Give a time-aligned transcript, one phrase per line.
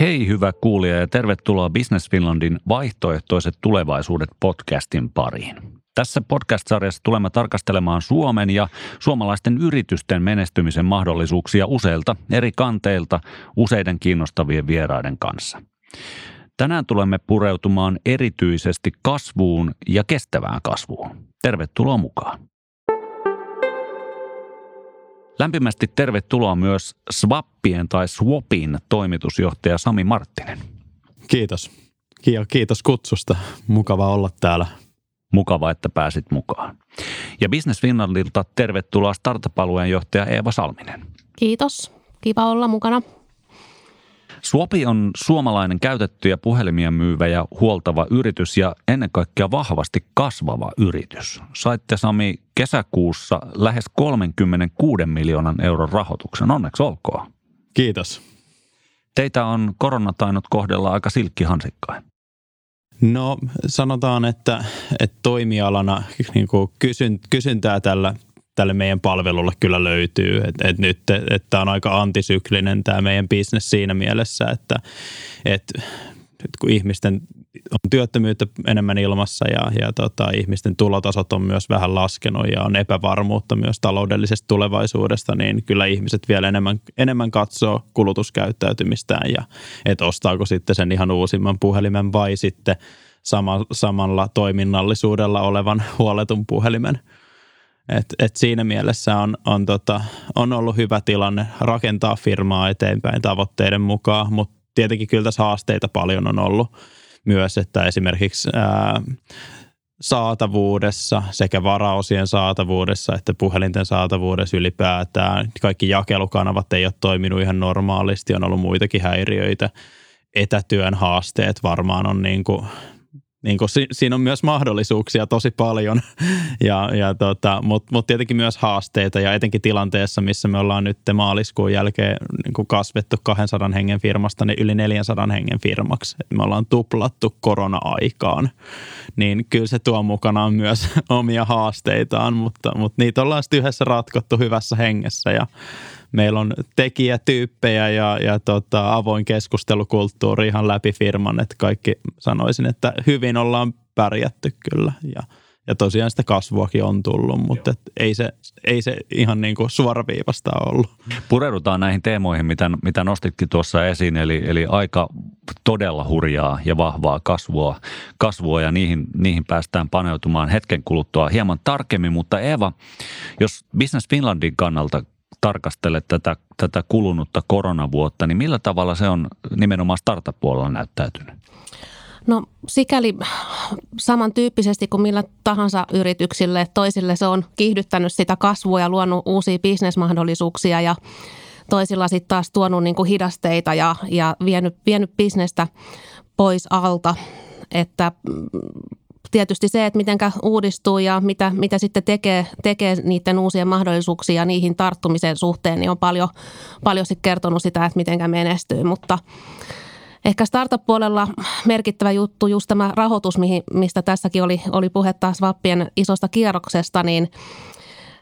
[0.00, 5.56] Hei hyvä kuulija ja tervetuloa Business Finlandin vaihtoehtoiset tulevaisuudet podcastin pariin.
[5.94, 8.68] Tässä podcast-sarjassa tulemme tarkastelemaan Suomen ja
[8.98, 13.20] suomalaisten yritysten menestymisen mahdollisuuksia useilta eri kanteilta
[13.56, 15.62] useiden kiinnostavien vieraiden kanssa.
[16.56, 21.10] Tänään tulemme pureutumaan erityisesti kasvuun ja kestävään kasvuun.
[21.42, 22.38] Tervetuloa mukaan.
[25.38, 30.58] Lämpimästi tervetuloa myös Swappien tai Swapin toimitusjohtaja Sami Marttinen.
[31.28, 31.70] Kiitos.
[32.48, 33.36] Kiitos kutsusta.
[33.66, 34.66] Mukava olla täällä.
[35.32, 36.78] Mukava, että pääsit mukaan.
[37.40, 41.06] Ja Business Finlandilta tervetuloa startup-alueen johtaja Eeva Salminen.
[41.38, 41.92] Kiitos.
[42.20, 43.02] Kiva olla mukana.
[44.42, 51.42] Swapi on suomalainen käytettyjä puhelimia myyvä ja huoltava yritys ja ennen kaikkea vahvasti kasvava yritys.
[51.54, 56.50] Saitte Sami kesäkuussa lähes 36 miljoonan euron rahoituksen.
[56.50, 57.32] Onneksi olkoon.
[57.74, 58.22] Kiitos.
[59.14, 62.02] Teitä on korona tainnut kohdella aika silkkihansikkain.
[63.00, 64.64] No sanotaan, että,
[65.00, 66.02] että toimialana
[66.34, 68.14] niin kuin kysyn, kysyntää tällä
[68.56, 70.40] tälle meidän palvelulle kyllä löytyy.
[70.44, 70.98] Et, et nyt
[71.30, 74.74] että on aika antisyklinen tämä meidän bisnes siinä mielessä, että
[75.44, 75.72] et,
[76.42, 77.20] nyt kun ihmisten
[77.72, 82.76] on työttömyyttä enemmän ilmassa ja, ja tota, ihmisten tulotasot on myös vähän laskenut ja on
[82.76, 89.42] epävarmuutta myös taloudellisesta tulevaisuudesta, niin kyllä ihmiset vielä enemmän, enemmän katsoo kulutuskäyttäytymistään ja
[89.84, 92.76] että ostaako sitten sen ihan uusimman puhelimen vai sitten
[93.22, 96.98] sama, samalla toiminnallisuudella olevan huoletun puhelimen–
[97.88, 100.00] et, et siinä mielessä on, on, tota,
[100.34, 106.28] on ollut hyvä tilanne rakentaa firmaa eteenpäin tavoitteiden mukaan, mutta tietenkin kyllä tässä haasteita paljon
[106.28, 106.76] on ollut
[107.24, 109.02] myös, että esimerkiksi ää,
[110.00, 115.52] saatavuudessa sekä varaosien saatavuudessa että puhelinten saatavuudessa ylipäätään.
[115.62, 119.70] Kaikki jakelukanavat ei ole toiminut ihan normaalisti, on ollut muitakin häiriöitä.
[120.34, 122.66] Etätyön haasteet varmaan on niin kuin
[123.46, 126.00] niin kuin, si, siinä on myös mahdollisuuksia tosi paljon,
[126.68, 130.98] ja, ja tota, mutta mut tietenkin myös haasteita ja etenkin tilanteessa, missä me ollaan nyt
[131.14, 136.16] maaliskuun jälkeen niin kuin kasvettu 200 hengen firmasta niin yli 400 hengen firmaksi.
[136.20, 138.50] Et me ollaan tuplattu korona-aikaan,
[139.16, 144.38] niin kyllä se tuo mukanaan myös omia haasteitaan, mutta, mutta niitä ollaan sitten yhdessä ratkottu
[144.38, 145.46] hyvässä hengessä ja
[146.12, 152.92] meillä on tekijätyyppejä ja, ja tota, avoin keskustelukulttuuri ihan läpi firman, että kaikki sanoisin, että
[153.06, 154.92] hyvin ollaan pärjätty kyllä.
[155.14, 155.22] Ja,
[155.66, 158.28] ja tosiaan sitä kasvuakin on tullut, mutta et ei, se,
[158.64, 160.90] ei se ihan niin kuin suoraviivasta ollut.
[161.28, 165.08] Pureudutaan näihin teemoihin, mitä, mitä nostitkin tuossa esiin, eli, eli aika
[165.64, 167.80] todella hurjaa ja vahvaa kasvua,
[168.18, 172.72] kasvua ja niihin, niihin päästään paneutumaan hetken kuluttua hieman tarkemmin, mutta Eva,
[173.40, 175.04] jos Business Finlandin kannalta
[175.46, 179.26] tarkastelet tätä, tätä kulunutta koronavuotta, niin millä tavalla se on
[179.56, 181.34] nimenomaan startup-puolella näyttäytynyt?
[182.26, 183.16] No sikäli
[183.98, 190.80] samantyyppisesti kuin millä tahansa yrityksille, toisille se on kiihdyttänyt sitä kasvua ja luonut uusia bisnesmahdollisuuksia
[190.80, 190.94] ja
[191.70, 195.68] toisilla sitten taas tuonut niin kuin hidasteita ja, ja vienyt, vienyt bisnestä
[196.36, 197.14] pois alta.
[197.72, 198.12] Että
[199.36, 204.76] tietysti se, että miten uudistuu ja mitä, mitä sitten tekee, tekee niiden uusien mahdollisuuksia niihin
[204.76, 206.28] tarttumisen suhteen, niin on paljon,
[206.84, 208.84] paljon sitten kertonut sitä, että miten menestyy.
[208.84, 209.18] Mutta
[210.24, 211.28] ehkä startup-puolella
[211.64, 217.30] merkittävä juttu, just tämä rahoitus, mihin, mistä tässäkin oli, oli puhetta Swappien isosta kierroksesta, niin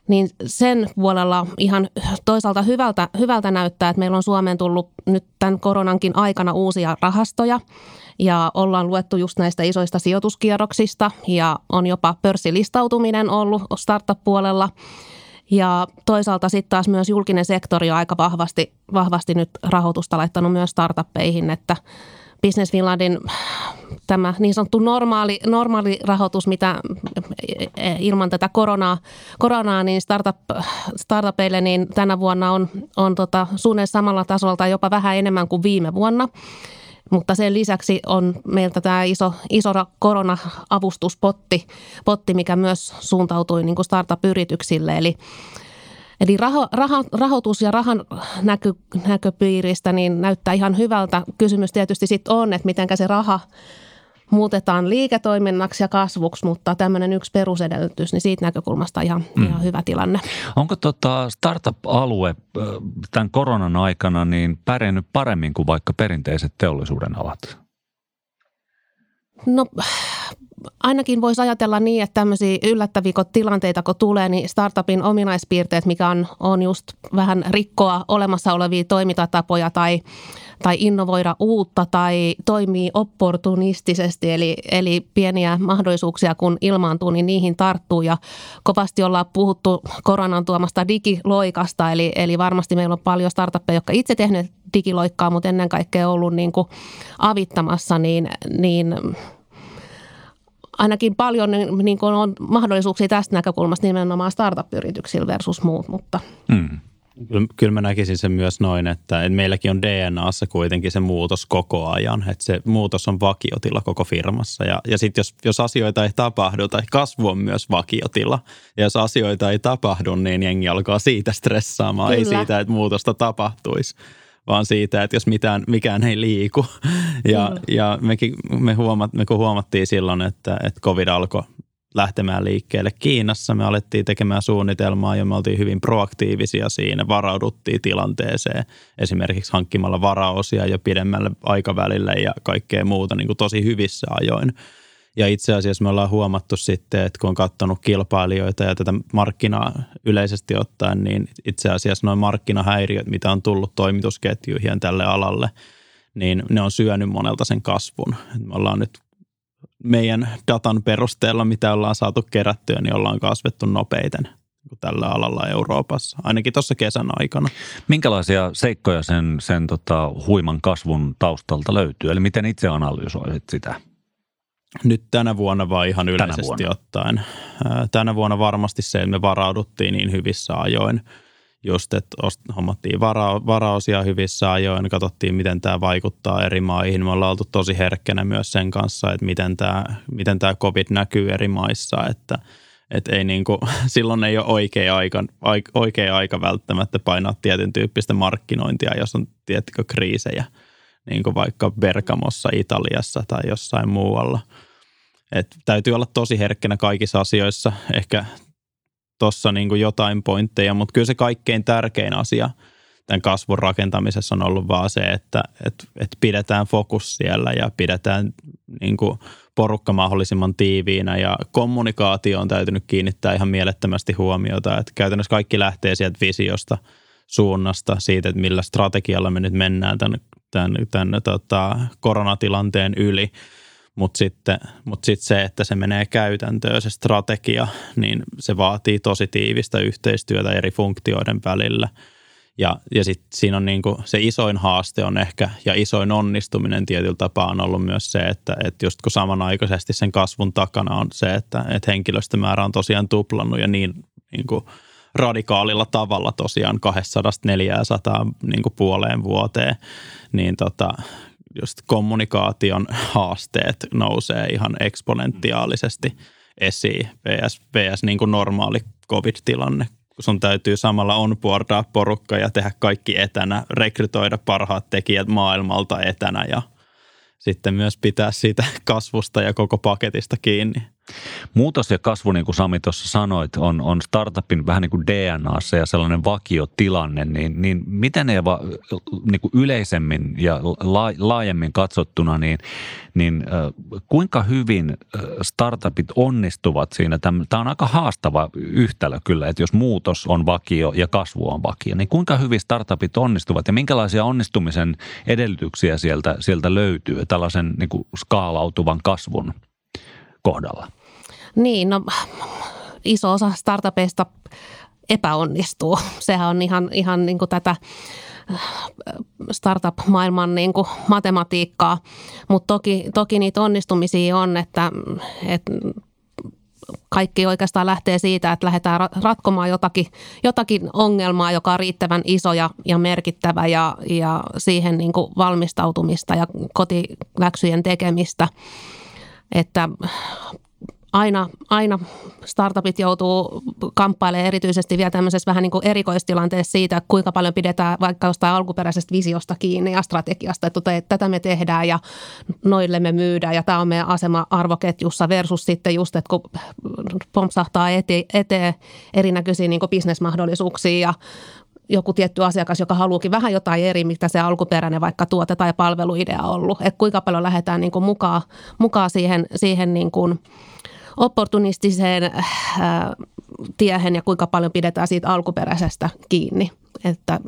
[0.09, 1.89] niin sen puolella ihan
[2.25, 7.61] toisaalta hyvältä, hyvältä näyttää, että meillä on Suomeen tullut nyt tämän koronankin aikana uusia rahastoja–
[8.19, 14.69] ja ollaan luettu just näistä isoista sijoituskierroksista ja on jopa pörssilistautuminen ollut startup-puolella.
[15.51, 20.71] Ja toisaalta sitten taas myös julkinen sektori on aika vahvasti, vahvasti nyt rahoitusta laittanut myös
[20.71, 21.77] startuppeihin, että
[22.47, 23.19] Business Finlandin
[24.07, 26.81] tämä niin sanottu normaali, normaali rahoitus, mitä
[27.99, 28.99] ilman tätä koronaa,
[29.39, 30.37] koronaa niin startup,
[30.97, 35.63] startupeille niin tänä vuonna on, on tota, suunnilleen samalla tasolla tai jopa vähän enemmän kuin
[35.63, 36.29] viime vuonna.
[37.11, 41.67] Mutta sen lisäksi on meiltä tämä iso, iso korona-avustuspotti,
[42.05, 44.99] potti, mikä myös suuntautui niin kuin startup-yrityksille.
[44.99, 45.17] Eli
[46.21, 48.05] Eli raho, raho, rahoitus ja rahan
[48.43, 48.75] näkö,
[49.07, 51.23] näköpiiristä niin näyttää ihan hyvältä.
[51.39, 53.41] Kysymys tietysti sitten on, että miten se raha
[54.31, 59.47] muutetaan liiketoiminnaksi ja kasvuksi, mutta tämmöinen yksi perusedellytys, niin siitä näkökulmasta ihan, mm.
[59.47, 60.21] ihan hyvä tilanne.
[60.57, 62.35] Onko tota startup-alue
[63.11, 67.59] tämän koronan aikana niin pärjännyt paremmin kuin vaikka perinteiset teollisuuden alat?
[69.47, 69.67] No
[70.83, 76.27] ainakin voisi ajatella niin, että tämmöisiä yllättäviä tilanteita kun tulee, niin startupin ominaispiirteet, mikä on,
[76.41, 76.85] on just
[77.17, 80.01] vähän rikkoa olemassa olevia toimintatapoja tai,
[80.63, 88.03] tai innovoida uutta tai toimii opportunistisesti, eli, eli pieniä mahdollisuuksia kun ilmaantuu, niin niihin tarttuu
[88.03, 88.17] ja
[88.63, 94.15] kovasti ollaan puhuttu koronan tuomasta digiloikasta, eli, eli varmasti meillä on paljon startuppeja, jotka itse
[94.15, 96.69] tehneet digiloikkaa, mutta ennen kaikkea ollut niin kuin
[97.19, 98.29] avittamassa, niin,
[98.59, 98.95] niin
[100.79, 101.51] ainakin paljon
[101.83, 106.69] niin kuin on mahdollisuuksia tästä näkökulmasta nimenomaan startup-yrityksillä versus muut, mutta mm.
[107.29, 111.47] Kyllä, kyllä mä näkisin sen myös noin, että, että meilläkin on DNAssa kuitenkin se muutos
[111.47, 116.05] koko ajan, että se muutos on vakiotila koko firmassa ja, ja sitten jos, jos asioita
[116.05, 118.39] ei tapahdu tai kasvu on myös vakiotila
[118.77, 122.19] ja jos asioita ei tapahdu, niin jengi alkaa siitä stressaamaan, kyllä.
[122.19, 123.95] ei siitä, että muutosta tapahtuisi
[124.47, 126.67] vaan siitä, että jos mitään, mikään ei liiku.
[127.29, 127.75] Ja, mm.
[127.75, 131.43] ja mekin, me, huomat, me kun huomattiin silloin, että, että covid alkoi
[131.95, 138.65] lähtemään liikkeelle Kiinassa, me alettiin tekemään suunnitelmaa ja me oltiin hyvin proaktiivisia siinä, varauduttiin tilanteeseen
[138.99, 144.53] esimerkiksi hankkimalla varaosia jo pidemmälle aikavälille ja kaikkea muuta niin kuin tosi hyvissä ajoin.
[145.17, 149.83] Ja itse asiassa me ollaan huomattu sitten, että kun on katsonut kilpailijoita ja tätä markkinaa
[150.05, 155.51] yleisesti ottaen, niin itse asiassa noin markkinahäiriöt, mitä on tullut toimitusketjuihin tälle alalle,
[156.15, 158.15] niin ne on syönyt monelta sen kasvun.
[158.39, 158.91] Me ollaan nyt
[159.85, 164.29] meidän datan perusteella, mitä ollaan saatu kerättyä, niin ollaan kasvettu nopeiten
[164.81, 167.49] tällä alalla Euroopassa, ainakin tuossa kesän aikana.
[167.89, 172.11] Minkälaisia seikkoja sen, sen tota, huiman kasvun taustalta löytyy?
[172.11, 173.81] Eli miten itse analysoisit sitä?
[174.85, 176.71] Nyt tänä vuonna vai ihan yleisesti tänä vuonna.
[176.71, 177.21] ottaen?
[177.91, 181.01] Tänä vuonna varmasti se, että me varauduttiin niin hyvissä ajoin.
[181.65, 182.17] Just, että
[182.57, 187.05] hommattiin vara, varaosia hyvissä ajoin, katsottiin, miten tämä vaikuttaa eri maihin.
[187.05, 191.31] Me ollaan oltu tosi herkkänä myös sen kanssa, että miten tämä, miten tämä COVID näkyy
[191.31, 192.39] eri maissa, että–
[192.91, 195.25] että ei niinku, silloin ei ole oikea aika,
[195.75, 200.45] oikea aika välttämättä painaa tietyn tyyppistä markkinointia, jos on tiettikö kriisejä,
[201.11, 204.41] niin kuin vaikka Bergamossa Italiassa tai jossain muualla–
[205.35, 207.73] et täytyy olla tosi herkkänä kaikissa asioissa.
[207.95, 208.25] Ehkä
[209.25, 212.51] tuossa niin jotain pointteja, mutta kyllä se kaikkein tärkein asia
[213.07, 218.35] tämän kasvun rakentamisessa on ollut vaan se, että, että, että pidetään fokus siellä ja pidetään
[218.81, 219.19] niin kuin
[219.55, 225.95] porukka mahdollisimman tiiviinä ja kommunikaatio on täytynyt kiinnittää ihan mielettömästi huomiota, että käytännössä kaikki lähtee
[225.95, 226.79] sieltä visiosta,
[227.27, 233.33] suunnasta, siitä, että millä strategialla me nyt mennään tämän, tämän, tämän tota, koronatilanteen yli–
[233.95, 239.27] mutta sitten, mut sitten se, että se menee käytäntöön, se strategia, niin se vaatii tosi
[239.27, 241.89] tiivistä yhteistyötä eri funktioiden välillä.
[242.59, 247.15] Ja, ja sitten siinä on niinku, se isoin haaste on ehkä, ja isoin onnistuminen tietyllä
[247.19, 251.35] tapaa on ollut myös se, että, että just kun samanaikaisesti sen kasvun takana on se,
[251.35, 253.95] että, että henkilöstömäärä on tosiaan tuplannut ja niin,
[254.33, 254.65] niin kuin
[255.15, 259.77] radikaalilla tavalla tosiaan 200-400 niin puoleen vuoteen,
[260.33, 260.89] niin tota,
[261.61, 266.17] just kommunikaation haasteet nousee ihan eksponentiaalisesti
[266.61, 268.79] esiin vs, vs niin kuin normaali
[269.09, 276.03] covid-tilanne, kun sun täytyy samalla onboardaa porukka ja tehdä kaikki etänä, rekrytoida parhaat tekijät maailmalta
[276.03, 276.63] etänä ja
[277.39, 280.94] sitten myös pitää siitä kasvusta ja koko paketista kiinni.
[281.55, 285.77] Muutos ja kasvu, niin kuin Sami tuossa sanoit, on, on startupin vähän niin kuin DNAssa
[285.77, 288.35] ja sellainen vakiotilanne, niin, niin miten ne
[289.31, 292.59] niin kuin yleisemmin ja la, laajemmin katsottuna, niin,
[293.15, 293.45] niin
[294.07, 294.97] kuinka hyvin
[295.43, 297.19] startupit onnistuvat siinä?
[297.19, 301.95] Tämä on aika haastava yhtälö kyllä, että jos muutos on vakio ja kasvu on vakio,
[301.95, 304.97] niin kuinka hyvin startupit onnistuvat ja minkälaisia onnistumisen
[305.27, 309.55] edellytyksiä sieltä, sieltä löytyy tällaisen niin kuin skaalautuvan kasvun
[310.45, 310.89] kohdalla?
[311.57, 312.05] Niin, no
[313.05, 314.27] iso osa startupeista
[315.09, 315.99] epäonnistuu.
[316.19, 318.61] Sehän on ihan, ihan niin kuin tätä äh,
[319.53, 321.99] startup-maailman niin kuin matematiikkaa,
[322.49, 324.91] mutta toki, toki niitä onnistumisia on, että,
[325.47, 325.73] että
[327.09, 330.07] kaikki oikeastaan lähtee siitä, että lähdetään ratkomaan jotakin,
[330.43, 336.35] jotakin ongelmaa, joka on riittävän iso ja, ja merkittävä ja, ja siihen niin kuin valmistautumista
[336.35, 338.49] ja kotiläksyjen tekemistä.
[339.55, 339.89] Että
[341.15, 341.99] aina, aina
[342.45, 343.63] startupit joutuu
[343.95, 349.13] kamppailemaan erityisesti vielä tämmöisessä vähän niin kuin erikoistilanteessa siitä, kuinka paljon pidetään vaikka jostain alkuperäisestä
[349.13, 351.99] visiosta kiinni ja strategiasta, että tota, tätä me tehdään ja
[352.65, 356.43] noille me myydään ja tämä on meidän asema arvoketjussa versus sitten just, että kun
[357.33, 358.75] pompsahtaa eteen, eteen
[359.15, 361.15] erinäköisiä niin bisnesmahdollisuuksia ja
[361.89, 366.43] joku tietty asiakas, joka haluukin vähän jotain eri, mitä se alkuperäinen vaikka tuote tai palveluidea
[366.43, 366.79] on ollut.
[366.81, 368.43] Että kuinka paljon lähdetään niin kuin mukaan,
[368.79, 370.41] mukaan siihen, siihen niin kuin
[371.17, 372.23] opportunistiseen
[372.81, 373.13] ää,
[373.77, 376.71] tiehen ja kuinka paljon pidetään siitä alkuperäisestä kiinni.
[377.05, 377.41] Että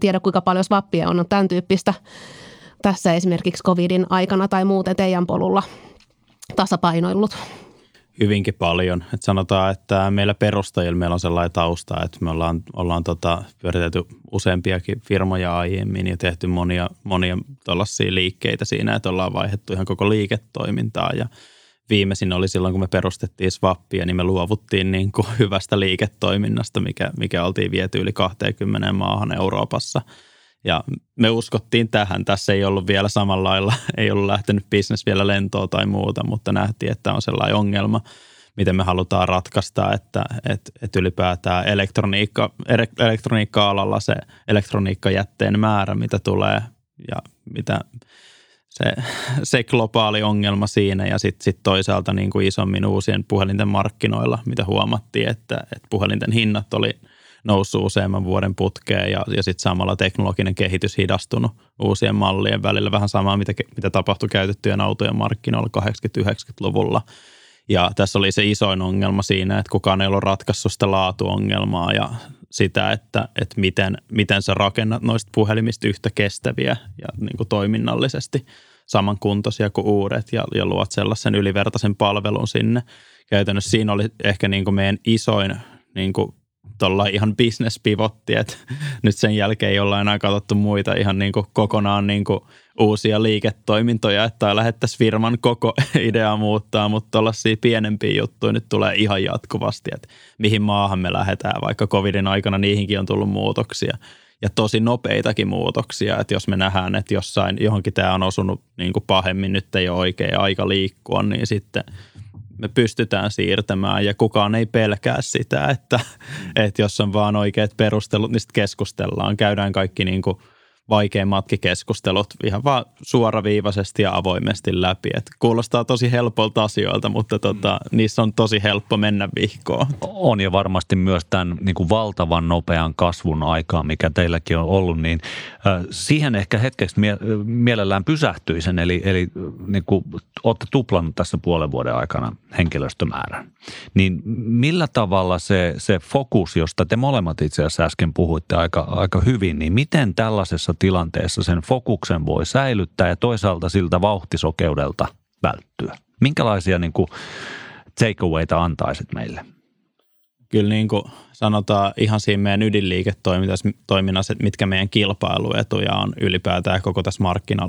[0.00, 1.94] tiedä kuinka paljon swappia on, on tämän tyyppistä
[2.82, 5.62] tässä esimerkiksi covidin aikana tai muuten teidän polulla
[6.56, 7.36] tasapainoillut?
[8.20, 9.04] Hyvinkin paljon.
[9.14, 14.02] Et sanotaan, että meillä perustajilla meillä on sellainen tausta, että me ollaan, ollaan tota, pyöritelty
[14.32, 17.38] useampiakin firmoja aiemmin ja tehty monia, monia
[18.08, 21.26] liikkeitä siinä, että ollaan vaihdettu ihan koko liiketoimintaa ja
[21.90, 27.10] viimeisin oli silloin, kun me perustettiin Swappia, niin me luovuttiin niin kuin hyvästä liiketoiminnasta, mikä,
[27.18, 30.02] mikä oltiin viety yli 20 maahan Euroopassa–
[30.66, 30.84] ja
[31.16, 32.24] me uskottiin tähän.
[32.24, 36.52] Tässä ei ollut vielä samalla lailla, ei ollut lähtenyt bisnes vielä lentoon tai muuta, mutta
[36.52, 38.00] nähtiin, että on sellainen ongelma,
[38.56, 42.54] miten me halutaan ratkaista, että, että, että ylipäätään elektroniikka,
[42.98, 44.14] elektroniikka-alalla se
[44.48, 46.60] elektroniikkajätteen määrä, mitä tulee
[47.10, 47.16] ja
[47.54, 47.80] mitä
[48.68, 48.84] se,
[49.42, 54.64] se globaali ongelma siinä ja sitten sit toisaalta niin kuin isommin uusien puhelinten markkinoilla, mitä
[54.64, 56.90] huomattiin, että, että puhelinten hinnat oli–
[57.46, 62.90] noussut useamman vuoden putkeen ja, ja sitten samalla teknologinen kehitys hidastunut uusien mallien välillä.
[62.90, 67.02] Vähän samaa, mitä, mitä tapahtui käytettyjen autojen markkinoilla 80-90-luvulla.
[67.68, 72.10] Ja tässä oli se isoin ongelma siinä, että kukaan ei ollut ratkaissut sitä laatuongelmaa ja
[72.50, 78.46] sitä, että, että miten, miten sä rakennat noista puhelimista yhtä kestäviä ja niin kuin toiminnallisesti
[78.86, 82.82] samankuntoisia kuin uudet ja, ja luot sellaisen ylivertaisen palvelun sinne.
[83.30, 85.56] Käytännössä siinä oli ehkä niin kuin meidän isoin
[85.94, 86.34] niin kuin
[86.78, 88.56] tuolla ihan business pivotti, että
[89.02, 92.40] nyt sen jälkeen ei olla enää katsottu muita ihan niin kuin kokonaan niin kuin
[92.80, 95.74] uusia liiketoimintoja, että lähettäisiin firman koko
[96.08, 101.60] idea muuttaa, mutta tuollaisia pienempiä juttuja nyt tulee ihan jatkuvasti, että mihin maahan me lähdetään,
[101.62, 103.98] vaikka covidin aikana niihinkin on tullut muutoksia
[104.42, 108.92] ja tosi nopeitakin muutoksia, että jos me nähdään, että jossain johonkin tämä on osunut niin
[108.92, 111.84] kuin pahemmin, nyt ei ole oikea aika liikkua, niin sitten–
[112.58, 116.00] me pystytään siirtämään ja kukaan ei pelkää sitä, että,
[116.56, 119.36] että jos on vaan oikeat perustelut, niin sitten keskustellaan.
[119.36, 120.36] Käydään kaikki niin kuin
[120.90, 125.08] vaikeimmatkin keskustelut ihan vaan suoraviivaisesti ja avoimesti läpi.
[125.14, 127.96] Et kuulostaa tosi helpolta asioilta, mutta tota, mm.
[127.96, 129.86] niissä on tosi helppo mennä vihkoon.
[130.00, 135.00] On ja varmasti myös tämän niin kuin valtavan nopean kasvun aikaa, mikä teilläkin on ollut,
[135.00, 135.20] niin
[135.66, 138.78] äh, siihen ehkä hetkeksi mie- mielellään pysähtyisen.
[138.78, 139.28] Eli, eli
[139.66, 140.04] niin kuin
[140.42, 143.52] olette tuplannut tässä puolen vuoden aikana henkilöstömäärän.
[143.94, 149.20] Niin millä tavalla se, se fokus, josta te molemmat itse asiassa äsken puhuitte aika, aika
[149.20, 155.06] hyvin, niin miten tällaisessa tilanteessa sen fokuksen voi säilyttää ja toisaalta siltä vauhtisokeudelta
[155.42, 155.96] välttyä?
[156.20, 157.08] Minkälaisia niin kuin
[157.98, 159.44] takeawayta antaisit meille?
[160.48, 161.02] Kyllä niin kuin
[161.32, 167.24] sanotaan ihan siinä meidän ydinliiketoiminnassa, että mitkä meidän kilpailuetuja on ylipäätään koko tässä,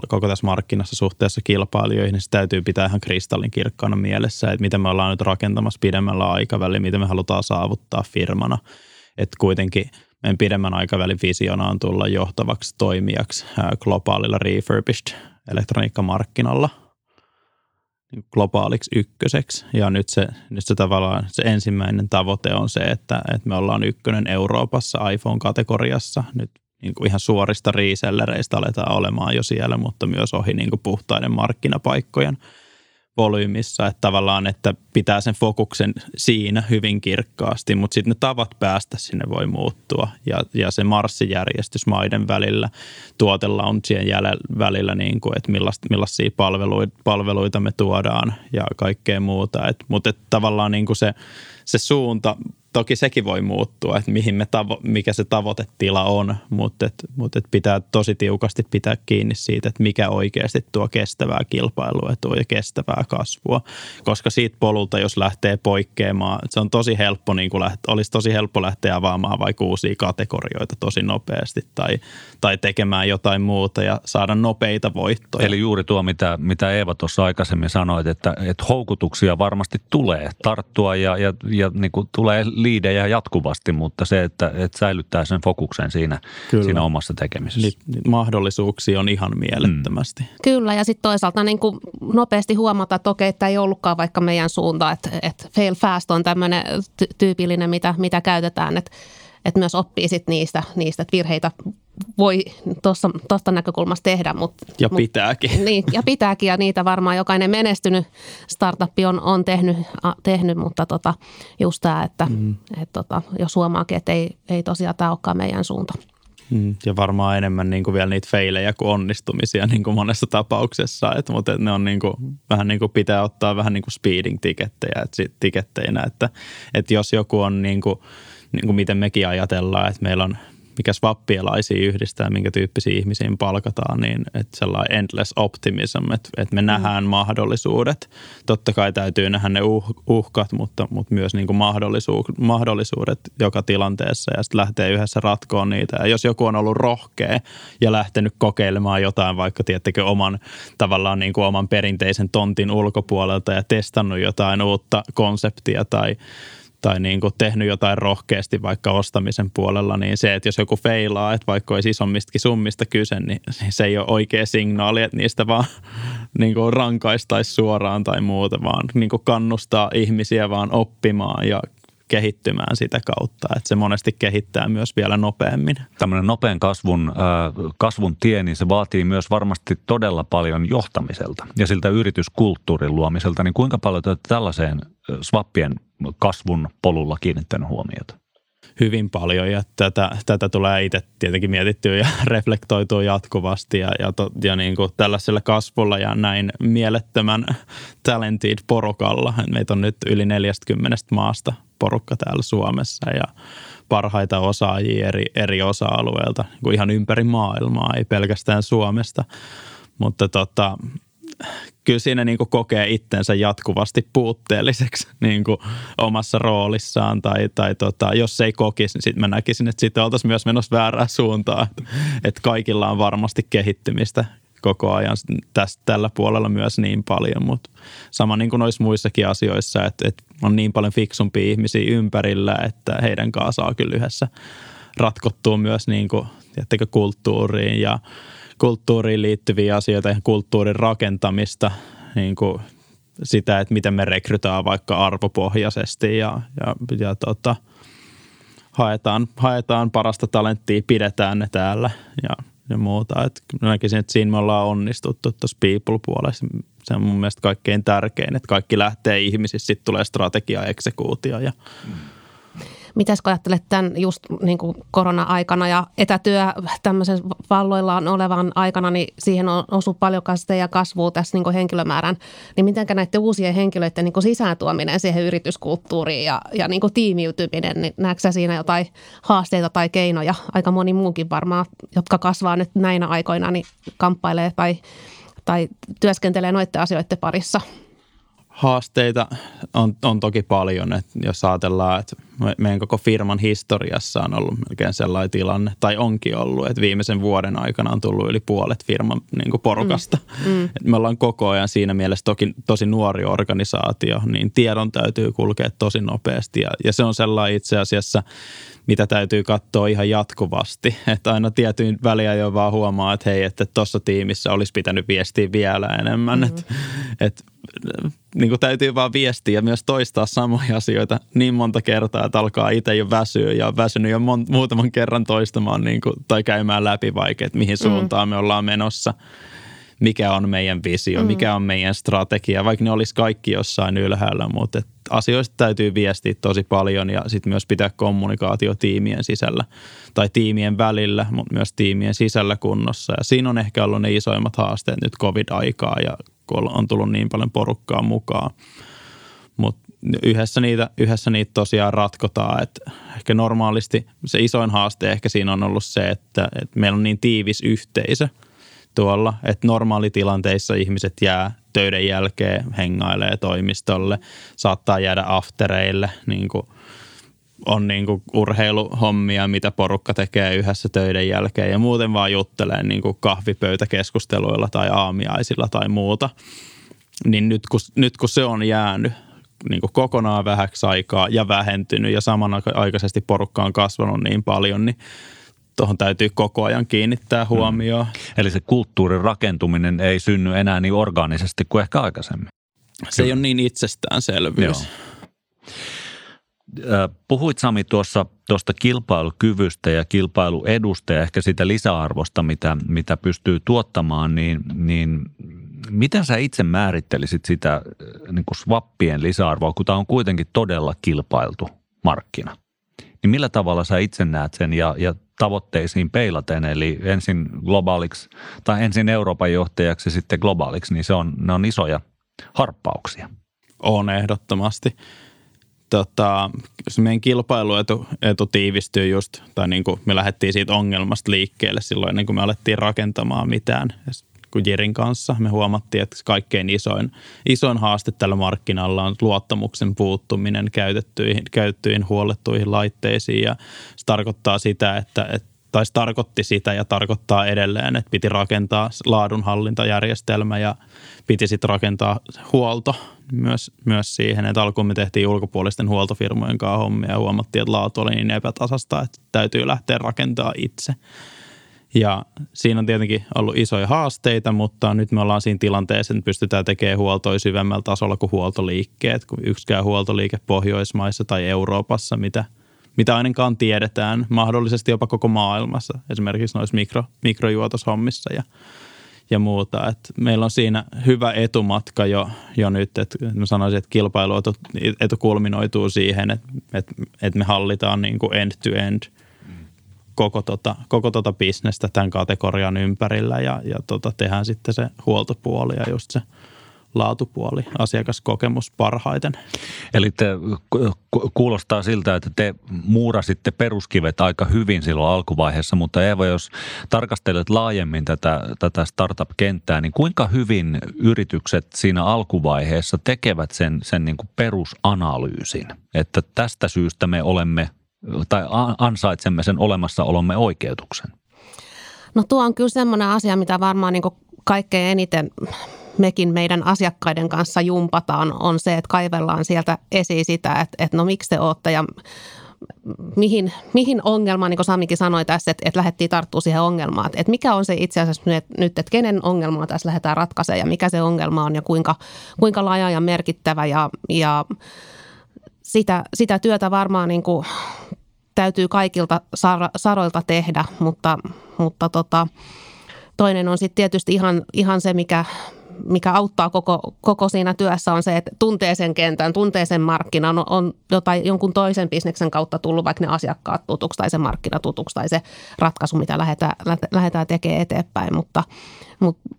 [0.07, 4.77] koko tässä markkinassa suhteessa kilpailijoihin, niin se täytyy pitää ihan kristallin kirkkaana mielessä, että mitä
[4.77, 8.57] me ollaan nyt rakentamassa pidemmällä aikavälillä, mitä me halutaan saavuttaa firmana.
[9.17, 9.89] Että kuitenkin–
[10.23, 13.45] meidän pidemmän aikavälin visiona on tulla johtavaksi toimijaksi
[13.79, 15.15] globaalilla refurbished
[15.51, 16.69] elektroniikkamarkkinalla
[18.11, 19.65] niin globaaliksi ykköseksi.
[19.73, 23.83] Ja nyt se, nyt se tavallaan se ensimmäinen tavoite on se, että, että me ollaan
[23.83, 26.23] ykkönen Euroopassa iPhone-kategoriassa.
[26.33, 30.79] Nyt niin kuin ihan suorista resellereistä aletaan olemaan jo siellä, mutta myös ohi niin kuin
[30.83, 32.37] puhtaiden markkinapaikkojen–
[33.17, 38.97] volyymissa, että tavallaan, että pitää sen fokuksen siinä hyvin kirkkaasti, mutta sitten ne tavat päästä
[38.99, 40.07] sinne voi muuttua.
[40.25, 42.69] Ja, ja se marssijärjestys maiden välillä,
[43.17, 49.67] tuotelaunchien jäljellä välillä, niin kuin, että millaista, millaisia palveluita, palveluita me tuodaan ja kaikkea muuta,
[49.67, 51.13] et, mutta et tavallaan niin kuin se,
[51.65, 52.35] se suunta
[52.77, 57.39] toki sekin voi muuttua, että mihin me tavo- mikä se tavoitetila on, mutta, et, mutta
[57.39, 62.43] et pitää tosi tiukasti pitää kiinni siitä, että mikä oikeasti tuo kestävää kilpailua tuo ja
[62.47, 63.61] kestävää kasvua.
[64.03, 68.33] Koska siitä polulta, jos lähtee poikkeamaan, se on tosi helppo, niin kuin läht- olisi tosi
[68.33, 71.99] helppo lähteä avaamaan vaikka uusia kategorioita tosi nopeasti tai,
[72.41, 75.47] tai tekemään jotain muuta ja saada nopeita voittoja.
[75.47, 80.95] Eli juuri tuo, mitä, mitä Eeva tuossa aikaisemmin sanoit, että, että houkutuksia varmasti tulee tarttua
[80.95, 85.91] ja, ja, ja niin kuin tulee liidejä jatkuvasti, mutta se, että, että säilyttää sen fokuksen
[85.91, 86.19] siinä,
[86.49, 87.67] siinä omassa tekemisessä.
[87.67, 90.23] Ni, ni, mahdollisuuksia on ihan mielettömästi.
[90.23, 90.29] Mm.
[90.43, 91.79] Kyllä ja sitten toisaalta niin kuin
[92.13, 96.23] nopeasti huomata, että okei, että ei ollutkaan vaikka meidän suunta, että, että fail fast on
[96.23, 96.63] tämmöinen
[97.01, 98.91] ty- tyypillinen, mitä, mitä käytetään, että,
[99.45, 101.51] että myös oppii sit niistä, niistä, että virheitä
[102.17, 102.45] voi
[103.27, 104.33] tuosta näkökulmasta tehdä.
[104.33, 105.51] Mutta, ja pitääkin.
[105.51, 108.05] Mut, niin, ja pitääkin ja niitä varmaan jokainen menestynyt
[108.47, 111.13] startup on, on tehnyt, a, tehnyt, mutta tota,
[111.59, 112.55] just tämä, että mm.
[112.81, 115.93] et, tota, jos huomaakin, että ei, ei tosiaan tämä olekaan meidän suunta.
[116.49, 121.15] Mm, ja varmaan enemmän niin kuin vielä niitä feilejä kuin onnistumisia niin kuin monessa tapauksessa,
[121.15, 122.13] Et, mutta ne on niin kuin,
[122.49, 126.29] vähän niin kuin pitää ottaa vähän niin kuin speeding tikettejä, et, tiketteinä, että,
[126.73, 127.99] että jos joku on niin kuin,
[128.51, 130.37] niin kuin miten mekin ajatellaan, että meillä on
[130.77, 136.61] mikä swappielaisia yhdistää, minkä tyyppisiä ihmisiä palkataan, niin että sellainen endless optimism, että, että me
[136.61, 136.65] mm.
[136.65, 138.09] nähdään mahdollisuudet.
[138.45, 143.63] Totta kai täytyy nähdä ne uh, uhkat, mutta, mutta myös niin kuin mahdollisuudet, mahdollisuudet joka
[143.63, 145.97] tilanteessa ja sitten lähtee yhdessä ratkoon niitä.
[145.99, 147.39] Ja jos joku on ollut rohkea
[147.81, 150.39] ja lähtenyt kokeilemaan jotain, vaikka tiettekö oman
[150.77, 156.15] tavallaan niin kuin oman perinteisen tontin ulkopuolelta ja testannut jotain uutta konseptia tai
[156.81, 161.33] tai niin kuin tehnyt jotain rohkeasti vaikka ostamisen puolella, niin se, että jos joku feilaa,
[161.33, 165.65] että vaikka olisi isommistakin summista kyse, niin se ei ole oikea signaali, että niistä vaan
[166.39, 171.61] niin kuin rankaistaisi suoraan tai muuta, vaan niin kuin kannustaa ihmisiä vaan oppimaan ja
[172.07, 175.75] kehittymään sitä kautta, että se monesti kehittää myös vielä nopeammin.
[175.99, 181.67] Tämmöinen nopean kasvun, äh, kasvun tie, niin se vaatii myös varmasti todella paljon johtamiselta ja
[181.67, 183.43] siltä yrityskulttuurin luomiselta.
[183.43, 184.81] Niin kuinka paljon te tällaiseen
[185.21, 185.75] swappien
[186.19, 188.17] kasvun polulla kiinnittänyt huomiota?
[188.79, 194.29] hyvin paljon ja tätä, tätä tulee itse tietenkin mietittyä ja reflektoitua jatkuvasti ja, ja, to,
[194.43, 197.45] ja niin kuin tällaisella kasvulla ja näin mielettömän
[198.03, 199.33] talented porukalla.
[199.53, 203.23] Meitä on nyt yli 40 maasta porukka täällä Suomessa ja
[203.89, 209.23] parhaita osaajia eri, eri osa-alueilta niin ihan ympäri maailmaa, ei pelkästään Suomesta.
[209.97, 210.77] Mutta tota,
[211.83, 215.57] kyllä siinä niin kuin kokee itsensä jatkuvasti puutteelliseksi niin kuin
[215.97, 217.21] omassa roolissaan.
[217.21, 220.77] Tai, tai tota, jos ei kokisi, niin sitten mä näkisin, että sitten oltaisiin myös menossa
[220.77, 221.67] väärään suuntaan.
[222.23, 224.25] Että kaikilla on varmasti kehittymistä
[224.67, 225.17] koko ajan
[225.53, 227.69] tästä, tällä puolella myös niin paljon, mutta
[228.11, 232.97] sama niin kuin noissa muissakin asioissa, että, että on niin paljon fiksumpia ihmisiä ympärillä, että
[233.01, 234.27] heidän kanssaan saa kyllä yhdessä
[234.97, 236.27] ratkottua myös niin kuin,
[236.91, 237.99] kulttuuriin ja
[238.57, 241.71] kulttuuriin liittyviä asioita ja kulttuurin rakentamista,
[242.15, 242.61] niin kuin
[243.23, 247.55] sitä, että miten me rekrytään vaikka arvopohjaisesti ja, ja, ja tota,
[248.71, 251.89] haetaan, haetaan parasta talenttia, pidetään ne täällä
[252.23, 253.23] ja, ja muuta.
[253.23, 256.45] Et näkisin, että siinä me ollaan onnistuttu tuossa people-puolessa.
[256.83, 261.51] Se on mun mielestä kaikkein tärkein, että kaikki lähtee ihmisissä, sitten tulee strategia, eksekuutio ja
[261.87, 261.93] mm
[262.97, 266.41] Mitäs kun ajattelet tämän just niin kuin korona-aikana ja etätyö
[266.83, 270.23] tämmöisen valloillaan olevan aikana, niin siihen on osu paljon
[270.59, 272.17] ja kasvua tässä niin kuin henkilömäärän.
[272.55, 277.81] Niin miten näiden uusien henkilöiden niin kuin sisääntuominen siihen yrityskulttuuriin ja, ja niin kuin tiimiytyminen,
[277.81, 278.87] niin näetkö siinä jotain
[279.21, 280.35] haasteita tai keinoja?
[280.53, 283.65] Aika moni muukin varmaan, jotka kasvaa nyt näinä aikoina, niin
[283.97, 284.77] kamppailee tai,
[285.45, 285.67] tai
[285.99, 287.61] työskentelee noiden asioiden parissa–
[288.57, 289.27] haasteita
[289.73, 292.15] on, on toki paljon, että jos ajatellaan, että
[292.57, 297.59] meidän koko firman historiassa on ollut melkein sellainen tilanne, tai onkin ollut, että viimeisen vuoden
[297.59, 300.17] aikana on tullut yli puolet firman niin kuin porukasta.
[300.45, 300.51] Mm.
[300.51, 300.69] Mm.
[300.83, 306.01] Me ollaan koko ajan siinä mielessä toki tosi nuori organisaatio, niin tiedon täytyy kulkea tosi
[306.01, 308.23] nopeasti, ja, ja se on sellainen itse asiassa,
[308.87, 310.95] mitä täytyy katsoa ihan jatkuvasti.
[311.07, 315.51] Että aina tietyin väliä jo vaan huomaa, että hei, että tuossa tiimissä olisi pitänyt viestiä
[315.51, 316.39] vielä enemmän.
[316.39, 316.57] Mm-hmm.
[316.57, 316.73] Että
[317.21, 317.43] et,
[318.35, 322.69] niin kuin täytyy vaan viestiä ja myös toistaa samoja asioita niin monta kertaa, että alkaa
[322.69, 326.83] itse jo väsyä ja on väsynyt jo mon, muutaman kerran toistamaan niin kuin, tai käymään
[326.83, 327.83] läpi vaikka, että mihin mm.
[327.83, 328.29] suuntaan mm.
[328.29, 329.13] me ollaan menossa
[329.99, 331.27] mikä on meidän visio, mm.
[331.27, 336.63] mikä on meidän strategia, vaikka ne olisi kaikki jossain ylhäällä, mutta asioista täytyy viestiä tosi
[336.63, 339.65] paljon ja sitten myös pitää kommunikaatio tiimien sisällä
[340.13, 343.13] tai tiimien välillä, mutta myös tiimien sisällä kunnossa.
[343.17, 347.29] Ja siinä on ehkä ollut ne isoimmat haasteet nyt covid-aikaa ja kun on tullut niin
[347.29, 348.51] paljon porukkaa mukaan.
[349.57, 349.87] Mutta
[350.23, 355.63] yhdessä niitä, yhdessä niitä tosiaan ratkotaan, että ehkä normaalisti se isoin haaste ehkä siinä on
[355.63, 358.27] ollut se, että, että meillä on niin tiivis yhteisö–
[358.97, 364.19] tuolla, että normaalitilanteissa ihmiset jää töiden jälkeen, hengailee toimistolle,
[364.55, 366.67] saattaa jäädä aftereille, niin kuin
[367.65, 373.01] on niin kuin urheiluhommia, mitä porukka tekee yhdessä töiden jälkeen ja muuten vaan juttelee niin
[373.01, 376.29] kuin kahvipöytäkeskusteluilla tai aamiaisilla tai muuta.
[377.25, 379.13] Niin nyt kun, nyt kun se on jäänyt
[379.69, 384.97] niin kuin kokonaan vähäksi aikaa ja vähentynyt ja samanaikaisesti porukka on kasvanut niin paljon, niin
[385.77, 387.49] tuohon täytyy koko ajan kiinnittää mm.
[387.49, 388.05] huomioon.
[388.05, 388.11] Mm.
[388.37, 392.47] Eli se kulttuurin rakentuminen ei synny enää niin orgaanisesti kuin ehkä aikaisemmin.
[393.09, 393.27] Se Kyllä.
[393.27, 394.83] ei ole niin itsestäänselvyys.
[394.83, 394.87] Joo.
[397.27, 404.35] Puhuit Sami tuossa tuosta kilpailukyvystä ja kilpailuedusta ja ehkä sitä lisäarvosta, mitä, mitä pystyy tuottamaan,
[404.35, 405.21] niin, niin
[405.89, 407.81] miten sä itse määrittelisit sitä
[408.31, 411.69] niin kuin swappien lisäarvoa, kun tämä on kuitenkin todella kilpailtu
[412.03, 412.57] markkina?
[413.01, 418.29] Niin millä tavalla sä itse näet sen ja, ja tavoitteisiin peilaten, eli ensin globaaliksi
[418.63, 421.99] tai ensin Euroopan johtajaksi ja sitten globaaliksi, niin se on, ne on isoja
[422.53, 423.29] harppauksia.
[423.79, 424.95] On ehdottomasti.
[425.89, 426.49] Tota,
[426.87, 432.09] se meidän kilpailuetu etu tiivistyy just, tai niin kuin me lähdettiin siitä ongelmasta liikkeelle silloin
[432.09, 433.89] ennen kuin me alettiin rakentamaan mitään
[434.51, 435.35] kuin Jirin kanssa.
[435.39, 437.11] Me huomattiin, että kaikkein isoin,
[437.49, 443.55] isoin haaste tällä markkinalla on luottamuksen puuttuminen käytettyihin, käytettyihin huollettuihin laitteisiin ja
[443.95, 450.57] se tarkoittaa sitä, että, että tai tarkoitti sitä ja tarkoittaa edelleen, että piti rakentaa laadunhallintajärjestelmä
[450.57, 450.75] ja
[451.27, 452.19] piti sitten rakentaa
[452.53, 452.95] huolto
[453.31, 458.01] myös, myös siihen, että alkuun me tehtiin ulkopuolisten huoltofirmojen kanssa hommia ja huomattiin, että laatu
[458.01, 460.93] oli niin epätasasta, että täytyy lähteä rakentamaan itse.
[461.93, 466.65] Ja siinä on tietenkin ollut isoja haasteita, mutta nyt me ollaan siinä tilanteessa, että pystytään
[466.65, 472.45] tekemään huoltoja syvemmällä tasolla kuin huoltoliikkeet, kun yksikään huoltoliike Pohjoismaissa tai Euroopassa, mitä,
[472.97, 478.43] mitä ainakaan tiedetään, mahdollisesti jopa koko maailmassa, esimerkiksi noissa mikro, mikrojuotoshommissa ja,
[479.29, 479.87] ja muuta.
[479.87, 484.55] Et meillä on siinä hyvä etumatka jo, jo nyt, että sanoisin, että kilpailuetu
[484.99, 489.01] etu kulminoituu siihen, että, että, että me hallitaan niin kuin end to end–
[490.17, 495.73] koko tota, koko tota bisnestä tämän kategorian ympärillä ja, ja tota, tehdään sitten se huoltopuoli
[495.75, 496.21] ja just se
[496.95, 499.31] laatupuoli, asiakaskokemus parhaiten.
[499.93, 500.25] Eli te,
[501.33, 506.49] kuulostaa siltä, että te muurasitte peruskivet aika hyvin silloin alkuvaiheessa, mutta Eeva, jos
[506.89, 514.17] tarkastelet laajemmin tätä, tätä startup-kenttää, niin kuinka hyvin yritykset siinä alkuvaiheessa tekevät sen, sen niin
[514.17, 517.69] kuin perusanalyysin, että tästä syystä me olemme
[518.29, 518.43] tai
[518.77, 521.11] ansaitsemme sen olemassaolomme oikeutuksen?
[522.15, 524.03] No tuo on kyllä semmoinen asia, mitä varmaan niin
[524.43, 525.31] kaikkein eniten
[525.97, 531.05] mekin meidän asiakkaiden kanssa jumpataan, on se, että kaivellaan sieltä esiin sitä, että, että no
[531.05, 531.83] miksi te olette ja
[533.15, 537.09] mihin, mihin ongelmaan, niin kuin Samikin sanoi tässä, että, että lähdettiin tarttua siihen ongelmaan.
[537.15, 538.21] Että mikä on se itse asiassa
[538.57, 541.95] nyt, että kenen ongelmaa tässä lähdetään ratkaisemaan ja mikä se ongelma on ja kuinka,
[542.39, 544.45] kuinka laaja ja merkittävä ja, ja
[545.63, 547.45] sitä, sitä työtä varmaan niin kuin
[548.35, 549.21] täytyy kaikilta
[549.75, 551.17] saroilta tehdä, mutta,
[551.57, 552.27] mutta tota,
[553.17, 555.25] toinen on sitten tietysti ihan, ihan se, mikä,
[555.85, 560.37] mikä auttaa koko, koko siinä työssä on se, että tuntee sen kentän, tuntee sen markkinan,
[560.37, 564.59] on, on jotain, jonkun toisen bisneksen kautta tullut vaikka ne asiakkaat tutuksi tai se markkina
[564.59, 565.21] tutuksi tai se
[565.59, 566.55] ratkaisu, mitä lähdetään,
[566.91, 568.43] lähdetään tekemään eteenpäin, mutta,
[568.99, 569.29] mutta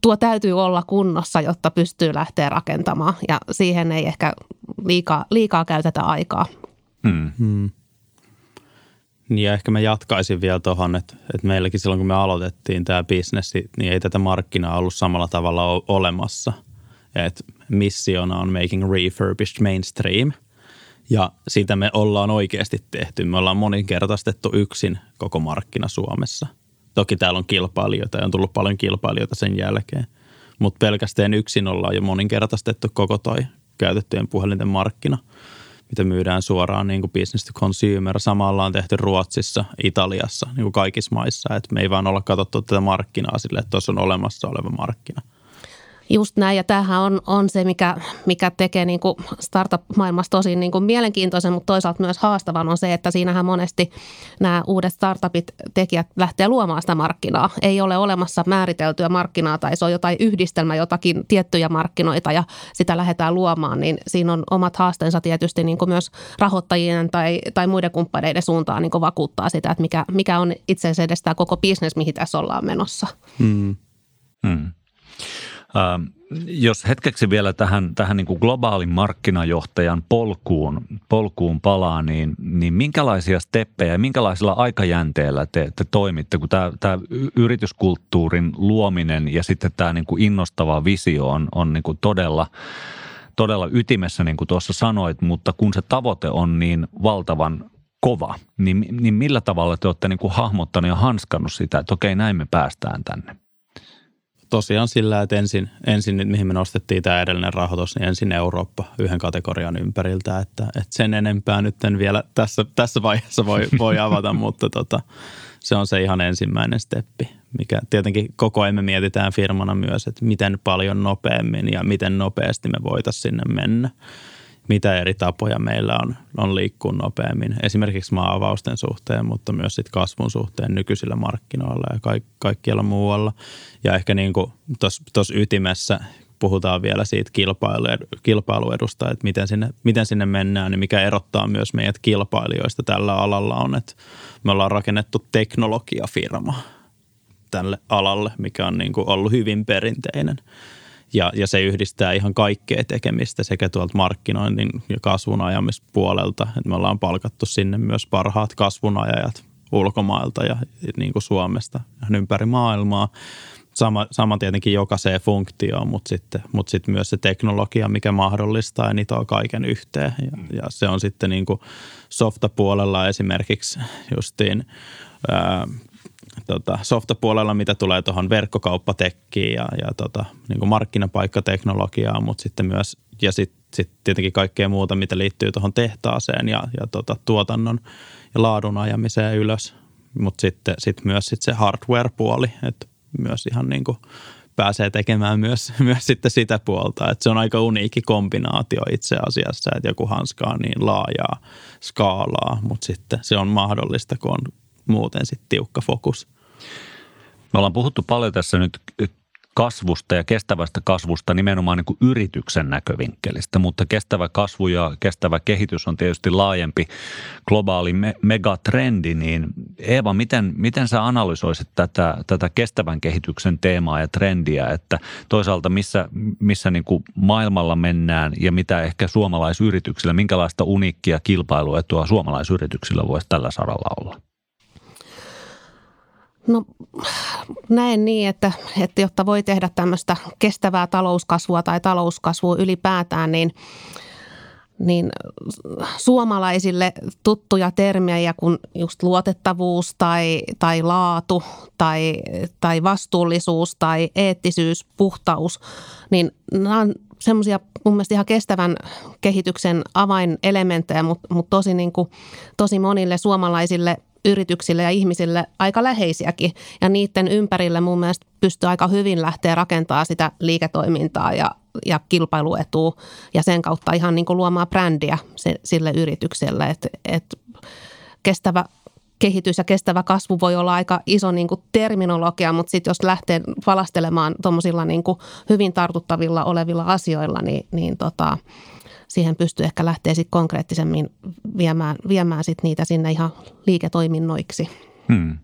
[0.00, 4.32] tuo täytyy olla kunnossa, jotta pystyy lähteä rakentamaan ja siihen ei ehkä
[4.84, 6.46] liikaa, liikaa käytetä aikaa.
[7.08, 7.30] Hmm.
[7.38, 7.70] Hmm.
[9.28, 13.04] Niin ja ehkä mä jatkaisin vielä tuohon, että, että meilläkin silloin kun me aloitettiin tämä
[13.04, 16.52] bisnes, niin ei tätä markkinaa ollut samalla tavalla o- olemassa.
[17.14, 20.32] Et missiona on making refurbished mainstream
[21.10, 23.24] ja siitä me ollaan oikeasti tehty.
[23.24, 26.46] Me ollaan moninkertaistettu yksin koko markkina Suomessa.
[26.94, 30.06] Toki täällä on kilpailijoita ja on tullut paljon kilpailijoita sen jälkeen,
[30.58, 33.38] mutta pelkästään yksin ollaan jo moninkertaistettu koko toi
[33.78, 35.18] käytettyjen puhelinten markkina–
[35.90, 38.20] mitä myydään suoraan niin kuin business to consumer.
[38.20, 41.56] Samalla on tehty Ruotsissa, Italiassa, niin kuin kaikissa maissa.
[41.56, 45.22] että me ei vaan olla katsottu tätä markkinaa sille, että tuossa on olemassa oleva markkina.
[46.10, 50.72] Just näin, ja tämähän on, on se, mikä, mikä tekee niin kuin startup-maailmassa tosi niin
[50.72, 53.90] kuin mielenkiintoisen, mutta toisaalta myös haastavan on se, että siinähän monesti
[54.40, 57.50] nämä uudet startupit, tekijät lähtee luomaan sitä markkinaa.
[57.62, 62.96] Ei ole olemassa määriteltyä markkinaa tai se on jotain yhdistelmä, jotakin tiettyjä markkinoita ja sitä
[62.96, 67.90] lähdetään luomaan, niin siinä on omat haasteensa tietysti niin kuin myös rahoittajien tai, tai muiden
[67.90, 71.56] kumppaneiden suuntaan niin kuin vakuuttaa sitä, että mikä, mikä on itse asiassa edes tämä koko
[71.56, 73.06] bisnes, mihin tässä ollaan menossa.
[73.38, 73.76] Hmm.
[74.46, 74.72] Hmm.
[75.76, 76.02] Ähm,
[76.46, 83.40] jos hetkeksi vielä tähän, tähän niin kuin globaalin markkinajohtajan polkuun, polkuun palaa, niin, niin minkälaisia
[83.40, 86.98] steppejä ja minkälaisella aikajänteellä te, te toimitte, kun tämä, tämä
[87.36, 92.46] yrityskulttuurin luominen ja sitten tämä niin kuin innostava visio on, on niin kuin todella,
[93.36, 98.86] todella ytimessä, niin kuin tuossa sanoit, mutta kun se tavoite on niin valtavan kova, niin,
[99.00, 102.46] niin millä tavalla te olette niin kuin hahmottanut ja hanskannut sitä, että okei, näin me
[102.50, 103.43] päästään tänne?
[104.50, 109.18] Tosiaan sillä, että ensin, ensin mihin me nostettiin tämä edellinen rahoitus, niin ensin Eurooppa yhden
[109.18, 114.32] kategorian ympäriltä, että, että sen enempää nyt en vielä tässä, tässä vaiheessa voi, voi avata,
[114.44, 115.00] mutta tota,
[115.60, 120.24] se on se ihan ensimmäinen steppi, mikä tietenkin koko ajan me mietitään firmana myös, että
[120.24, 123.90] miten paljon nopeammin ja miten nopeasti me voitaisiin sinne mennä.
[124.68, 127.56] Mitä eri tapoja meillä on, on liikkua nopeammin.
[127.62, 133.32] Esimerkiksi maa-avausten suhteen, mutta myös sit kasvun suhteen nykyisillä markkinoilla ja kaik, kaikkialla muualla.
[133.84, 134.32] Ja ehkä niin
[135.12, 136.00] tuossa ytimessä
[136.38, 137.30] puhutaan vielä siitä
[138.22, 143.56] kilpailuedusta, että miten sinne, miten sinne mennään, niin mikä erottaa myös meidät kilpailijoista tällä alalla
[143.56, 143.94] on, että
[144.42, 146.54] me ollaan rakennettu teknologiafirma
[147.50, 150.36] tälle alalle, mikä on niin kuin ollut hyvin perinteinen.
[151.14, 156.46] Ja, ja se yhdistää ihan kaikkea tekemistä sekä tuolta markkinoinnin ja kasvun ajamispuolelta.
[156.56, 160.56] Että me ollaan palkattu sinne myös parhaat kasvunajajat ulkomailta ja
[160.96, 163.08] niin kuin Suomesta ympäri maailmaa
[163.74, 168.94] sama, sama tietenkin jokaiseen funktioon, mutta sitten, mutta sitten myös se teknologia, mikä mahdollistaa ja
[168.94, 170.14] nitoo kaiken yhteen.
[170.22, 170.46] Ja, mm.
[170.52, 171.60] ja se on sitten niin kuin
[172.08, 173.80] softapuolella esimerkiksi
[174.16, 174.66] justiin
[175.28, 175.68] ää,
[176.46, 182.96] tota, softapuolella, mitä tulee tuohon verkkokauppatekkiin ja, ja tota, niin kuin markkinapaikkateknologiaan, mutta sitten myös
[183.22, 187.80] ja sitten sit tietenkin kaikkea muuta, mitä liittyy tuohon tehtaaseen ja, ja tota, tuotannon
[188.34, 189.74] ja laadun ajamiseen ylös.
[190.18, 192.86] Mutta sitten sit myös sit se hardware-puoli, että
[193.18, 193.98] myös ihan niin kuin
[194.56, 197.10] pääsee tekemään myös, myös sitten sitä puolta.
[197.10, 201.40] Että se on aika uniikki kombinaatio itse asiassa, että joku hanska on niin laajaa
[201.80, 206.28] skaalaa, mutta sitten se on mahdollista, kun on muuten sitten tiukka fokus.
[207.52, 208.80] Me ollaan puhuttu paljon tässä nyt
[209.54, 215.88] kasvusta ja kestävästä kasvusta nimenomaan niin kuin yrityksen näkövinkkelistä, mutta kestävä kasvu ja kestävä kehitys
[215.88, 216.86] on tietysti laajempi
[217.48, 219.46] globaali me- megatrendi, niin
[219.78, 226.08] Eeva, miten, miten sä analysoisit tätä, tätä kestävän kehityksen teemaa ja trendiä, että toisaalta missä,
[226.40, 233.50] missä niin kuin maailmalla mennään ja mitä ehkä suomalaisyrityksillä, minkälaista uniikkia kilpailuetua suomalaisyrityksillä voisi tällä
[233.50, 234.33] saralla olla?
[236.46, 236.64] No
[237.68, 243.54] näen niin, että, että jotta voi tehdä tämmöistä kestävää talouskasvua tai talouskasvua ylipäätään, niin,
[244.78, 245.10] niin
[245.96, 251.42] suomalaisille tuttuja termejä kuin just luotettavuus tai, tai laatu
[251.78, 252.14] tai,
[252.60, 255.60] tai vastuullisuus tai eettisyys, puhtaus,
[256.10, 258.76] niin nämä on semmoisia mun mielestä ihan kestävän
[259.20, 261.92] kehityksen avainelementtejä, mutta, mutta tosi, niin
[262.56, 266.52] tosi monille suomalaisille– yrityksille ja ihmisille aika läheisiäkin.
[266.80, 271.50] Ja niiden ympärille mun mielestä pystyy aika hyvin lähteä rakentamaan sitä liiketoimintaa ja,
[271.86, 272.92] ja kilpailuetua
[273.34, 276.70] ja sen kautta ihan niin kuin luomaan brändiä se, sille yritykselle.
[276.70, 277.24] Että et
[278.22, 278.64] kestävä
[279.18, 283.40] kehitys ja kestävä kasvu voi olla aika iso niin kuin terminologia, mutta sitten jos lähtee
[283.66, 285.02] valastelemaan tuommoisilla niin
[285.48, 288.38] hyvin tartuttavilla olevilla asioilla, niin, niin tota,
[289.08, 291.10] siihen pystyy ehkä lähteä sitten konkreettisemmin
[291.58, 293.32] viemään, viemään sit niitä sinne ihan
[293.66, 294.68] liiketoiminnoiksi.
[295.12, 295.38] Hmm.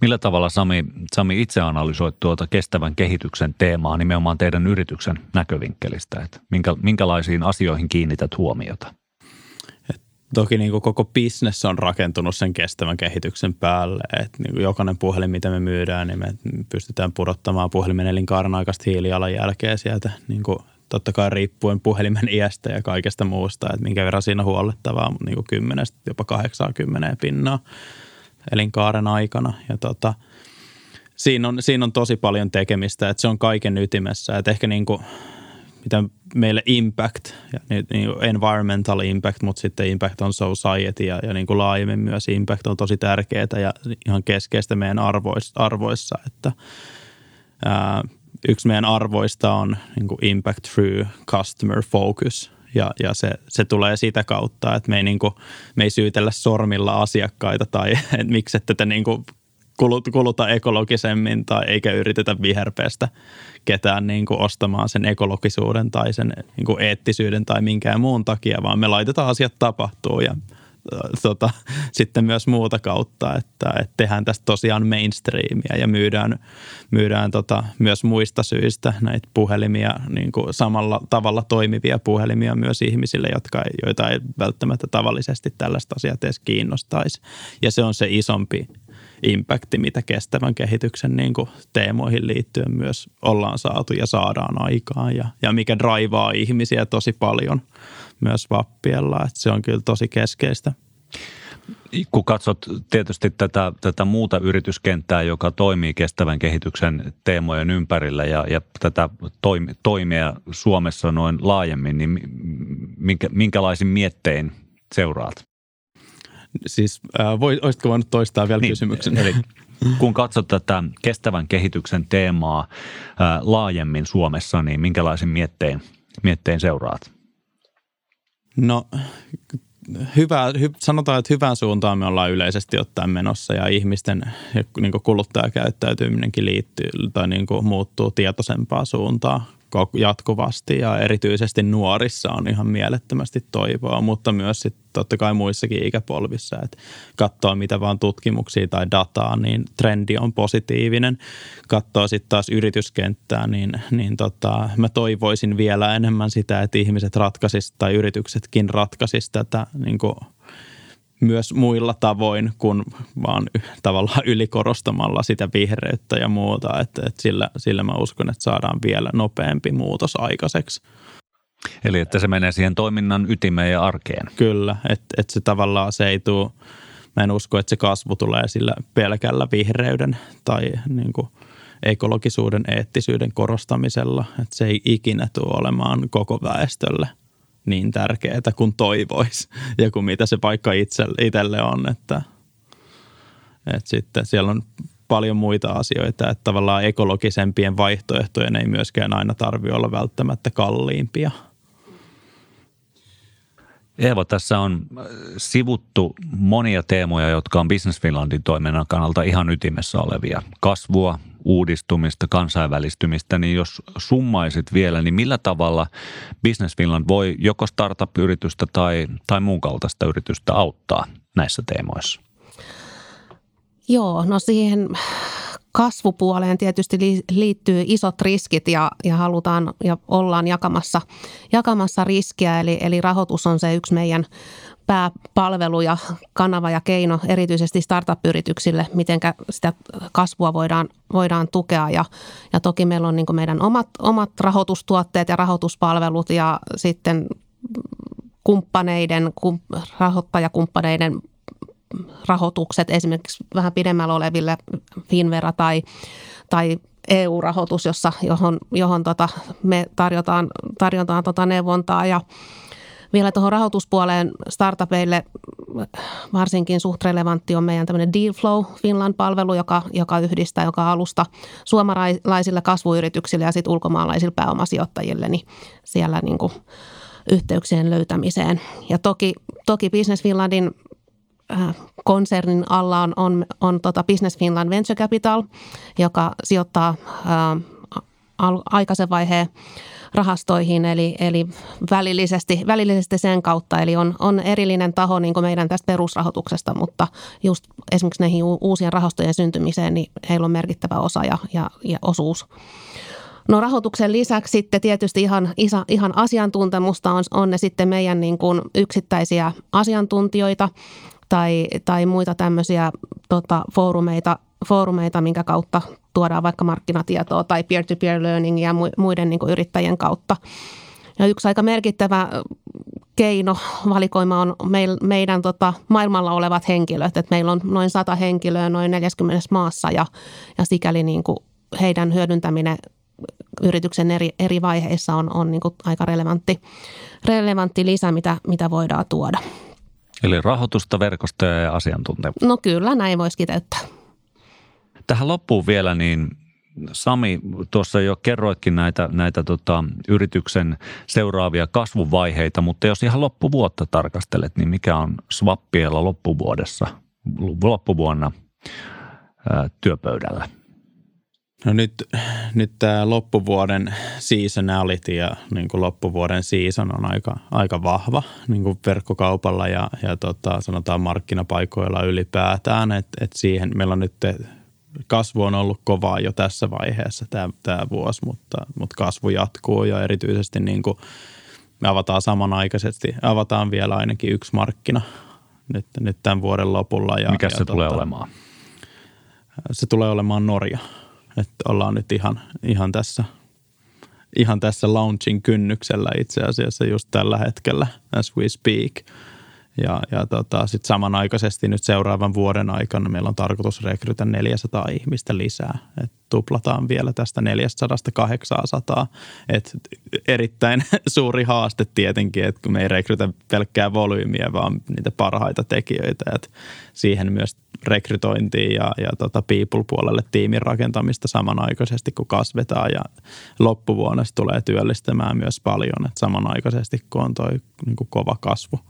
[0.00, 6.20] Millä tavalla Sami, Sami itse analysoit tuota kestävän kehityksen teemaa nimenomaan teidän yrityksen näkövinkkelistä?
[6.20, 8.94] Että minkä, minkälaisiin asioihin kiinnität huomiota?
[9.94, 10.02] Et
[10.34, 14.02] toki niin kuin koko business on rakentunut sen kestävän kehityksen päälle.
[14.22, 16.34] Et niin kuin jokainen puhelin, mitä me myydään, niin me
[16.72, 20.58] pystytään pudottamaan puhelimen elinkaaren aikaista hiilijalanjälkeä sieltä niin kuin
[20.92, 25.24] totta kai riippuen puhelimen iästä ja kaikesta muusta, että minkä verran siinä on huollettavaa, mutta
[25.24, 27.58] niin kuin 10 jopa 80 pinnaa
[28.52, 29.52] elinkaaren aikana.
[29.68, 30.14] Ja tota,
[31.16, 34.38] siinä, on, siinä on tosi paljon tekemistä, että se on kaiken ytimessä.
[34.38, 35.02] Että ehkä niin kuin,
[35.84, 41.46] mitä meille impact, ja niin, environmental impact, mutta sitten impact on society ja, ja niin
[41.46, 43.74] kuin laajemmin myös impact on tosi tärkeää ja
[44.06, 46.52] ihan keskeistä meidän arvoissa, arvoissa että
[47.64, 48.02] ää,
[48.48, 52.52] yksi meidän arvoista on niin kuin impact through customer focus.
[52.74, 55.34] Ja, ja se, se tulee sitä kautta, että me ei, niin kuin,
[55.76, 59.24] me ei syytellä sormilla asiakkaita tai että miksi ette te niin kuin
[60.12, 63.08] kuluta ekologisemmin tai eikä yritetä viherpestä
[63.64, 68.58] ketään niin kuin ostamaan sen ekologisuuden tai sen niin kuin eettisyyden tai minkään muun takia,
[68.62, 70.36] vaan me laitetaan asiat tapahtuu ja
[71.22, 71.50] tota,
[71.92, 76.38] sitten myös muuta kautta, että, että tehdään tästä tosiaan mainstreamia ja myydään,
[76.90, 83.28] myydään tota, myös muista syistä näitä puhelimia, niin kuin samalla tavalla toimivia puhelimia myös ihmisille,
[83.32, 87.20] jotka joita ei välttämättä tavallisesti tällaista asiaa edes kiinnostaisi.
[87.62, 88.68] Ja se on se isompi
[89.22, 95.28] impakti, mitä kestävän kehityksen niin kuin teemoihin liittyen myös ollaan saatu ja saadaan aikaan ja,
[95.42, 97.62] ja mikä draivaa ihmisiä tosi paljon
[98.22, 100.72] myös Vappiella, että se on kyllä tosi keskeistä.
[102.10, 108.60] Kun katsot tietysti tätä, tätä muuta yrityskenttää, joka toimii kestävän kehityksen teemojen ympärillä ja, ja
[108.80, 109.08] tätä
[109.42, 112.20] toimi, toimia Suomessa noin laajemmin, niin
[112.96, 114.52] minkä, minkälaisin miettein
[114.94, 115.34] seuraat?
[116.66, 119.16] Siis äh, voisitko voinut toistaa vielä niin, kysymyksen?
[119.16, 119.34] Eli
[119.98, 125.82] kun katsot tätä kestävän kehityksen teemaa äh, laajemmin Suomessa, niin minkälaisin miettein,
[126.22, 127.21] miettein seuraat?
[128.56, 128.86] No
[130.16, 134.22] hyvä, hy, sanotaan, että hyvään suuntaan me ollaan yleisesti ottaen menossa ja ihmisten
[134.80, 139.42] niin kuluttajakäyttäytyminenkin liittyy tai niin muuttuu tietoisempaa suuntaan
[139.94, 146.56] jatkuvasti ja erityisesti nuorissa on ihan mielettömästi toivoa, mutta myös sitten totta kai muissakin ikäpolvissa,
[146.62, 146.78] että
[147.16, 151.18] katsoo mitä vaan tutkimuksia tai dataa, niin trendi on positiivinen.
[151.68, 157.72] Katsoo sitten taas yrityskenttää, niin, niin tota, mä toivoisin vielä enemmän sitä, että ihmiset ratkaisis
[157.78, 159.98] tai yrityksetkin ratkaisis tätä niin
[161.22, 162.82] myös muilla tavoin kuin
[163.26, 163.46] vaan
[163.82, 166.80] tavallaan ylikorostamalla sitä vihreyttä ja muuta.
[166.80, 170.82] Että, että sillä, sillä mä uskon, että saadaan vielä nopeampi muutos aikaiseksi.
[171.84, 174.26] Eli että se menee siihen toiminnan ytimeen ja arkeen.
[174.36, 176.50] Kyllä, että, että se tavallaan se ei tule,
[177.16, 181.28] mä en usko, että se kasvu tulee sillä pelkällä vihreyden tai niin kuin
[181.82, 184.24] ekologisuuden, eettisyyden korostamisella.
[184.30, 187.08] Että se ei ikinä tule olemaan koko väestölle–
[187.66, 189.48] niin tärkeää kuin toivoisi
[189.78, 191.88] ja kuin mitä se paikka itselle, on.
[191.90, 192.22] Että,
[193.66, 194.62] että sitten siellä on
[195.08, 201.30] paljon muita asioita, että tavallaan ekologisempien vaihtoehtojen ei myöskään aina tarvitse olla välttämättä kalliimpia.
[203.98, 204.86] Eeva, tässä on
[205.36, 210.42] sivuttu monia teemoja, jotka on Business Finlandin toiminnan kannalta ihan ytimessä olevia.
[210.60, 215.86] Kasvua, uudistumista, kansainvälistymistä, niin jos summaisit vielä, niin millä tavalla
[216.42, 222.20] Business Finland voi joko startup-yritystä tai, tai muun kaltaista yritystä auttaa näissä teemoissa?
[223.88, 224.88] Joo, no siihen
[225.72, 231.00] kasvupuoleen tietysti liittyy isot riskit ja, ja halutaan ja ollaan jakamassa,
[231.52, 232.60] jakamassa riskiä.
[232.60, 234.26] Eli, eli rahoitus on se yksi meidän
[234.86, 235.96] pääpalvelu ja
[236.32, 239.72] kanava ja keino erityisesti startup-yrityksille, miten sitä
[240.12, 241.90] kasvua voidaan, voidaan tukea.
[241.90, 242.04] Ja,
[242.52, 247.26] ja toki meillä on niin meidän omat, omat rahoitustuotteet ja rahoituspalvelut ja sitten
[248.44, 249.32] kumppaneiden,
[249.98, 251.22] rahoittajakumppaneiden
[252.26, 254.56] rahoitukset esimerkiksi vähän pidemmällä oleville
[255.08, 255.82] Finvera tai,
[256.50, 256.78] tai
[257.08, 259.28] EU-rahoitus, jossa, johon, johon tota,
[259.62, 262.20] me tarjotaan, tarjotaan tota neuvontaa ja
[263.12, 265.24] vielä tuohon rahoituspuoleen startupeille
[266.32, 271.26] varsinkin suht relevantti on meidän tämmöinen Deal Flow Finland-palvelu, joka, joka yhdistää joka alusta
[271.64, 275.46] suomalaisille kasvuyrityksille ja sitten ulkomaalaisille pääomasijoittajille, niin
[275.84, 276.52] siellä niin kuin
[277.30, 278.60] yhteyksien löytämiseen.
[278.88, 279.32] Ja toki,
[279.66, 280.70] toki Business Finlandin
[282.04, 285.42] konsernin alla on, on, on tota Business Finland Venture Capital,
[285.98, 286.94] joka sijoittaa
[287.26, 287.62] ää, äh,
[288.70, 289.46] aikaisen vaiheen
[290.14, 291.46] rahastoihin, eli, eli
[291.90, 293.78] välillisesti, välillisesti sen kautta.
[293.78, 297.08] Eli on, on erillinen taho niin kuin meidän tästä perusrahoituksesta, mutta
[297.42, 302.46] just esimerkiksi näihin uusien rahastojen syntymiseen, niin heillä on merkittävä osa ja, ja, ja osuus.
[303.48, 308.38] No rahoituksen lisäksi sitten tietysti ihan, isa, ihan asiantuntemusta on, on ne sitten meidän niin
[308.38, 310.68] kuin yksittäisiä asiantuntijoita
[311.32, 312.92] tai, tai muita tämmöisiä
[313.28, 315.82] tota, foorumeita, foorumeita, minkä kautta
[316.14, 320.36] tuodaan vaikka markkinatietoa tai peer-to-peer learning ja muiden niin yrittäjien kautta.
[321.18, 322.28] Ja yksi aika merkittävä
[323.16, 323.56] keino
[323.88, 327.16] valikoima on meil, meidän tota, maailmalla olevat henkilöt.
[327.16, 330.06] Et meillä on noin sata henkilöä noin 40 maassa ja,
[330.58, 331.38] ja sikäli niin kuin
[331.80, 332.76] heidän hyödyntäminen
[333.62, 336.60] yrityksen eri, eri vaiheissa on, on niin kuin aika relevantti,
[337.24, 339.38] relevantti lisä, mitä, mitä voidaan tuoda.
[340.22, 342.46] Eli rahoitusta, verkostoja ja asiantuntemusta.
[342.46, 343.80] No kyllä, näin voisi kiteyttää.
[345.06, 346.28] Tähän loppuun vielä, niin
[346.92, 354.56] Sami, tuossa jo kerroitkin näitä, näitä tota, yrityksen seuraavia kasvuvaiheita, mutta jos ihan loppuvuotta tarkastelet,
[354.58, 356.86] niin mikä on Swappiella loppuvuodessa,
[357.62, 358.32] loppuvuonna
[359.50, 360.48] ää, työpöydällä?
[361.64, 361.94] No nyt,
[362.54, 368.78] nyt tämä loppuvuoden seasonality ja niin kuin loppuvuoden season on aika, aika vahva niin kuin
[368.86, 372.92] verkkokaupalla ja, ja tota, sanotaan markkinapaikoilla ylipäätään.
[372.92, 374.14] että et siihen meillä on nyt
[375.06, 380.02] kasvu on ollut kovaa jo tässä vaiheessa tämä, tämä vuosi, mutta, mutta kasvu jatkuu ja
[380.02, 380.96] erityisesti niin kuin
[381.80, 385.00] me avataan samanaikaisesti, avataan vielä ainakin yksi markkina
[385.72, 387.16] nyt, nyt tämän vuoden lopulla.
[387.18, 388.28] Ja, Mikä se ja tulee tota, olemaan?
[389.72, 390.78] Se tulee olemaan Norja.
[391.36, 393.24] Että ollaan nyt ihan, ihan tässä
[394.38, 398.92] ihan tässä launching kynnyksellä itse asiassa just tällä hetkellä as we speak–
[399.76, 405.36] ja, ja tota, sitten samanaikaisesti nyt seuraavan vuoden aikana meillä on tarkoitus rekrytä 400 ihmistä
[405.36, 405.78] lisää.
[406.04, 407.40] Et tuplataan vielä tästä
[409.00, 409.06] 400-800.
[409.48, 409.76] Et
[410.28, 416.24] erittäin suuri haaste tietenkin, että kun me ei rekrytä pelkkää volyymiä, vaan niitä parhaita tekijöitä.
[416.34, 416.50] Et
[416.92, 423.02] siihen myös rekrytointiin ja, ja tota people-puolelle tiimin rakentamista samanaikaisesti, kun kasvetaan ja
[423.58, 427.50] loppuvuonna tulee työllistämään myös paljon, että samanaikaisesti kun on toi
[427.86, 428.80] niin kova kasvu.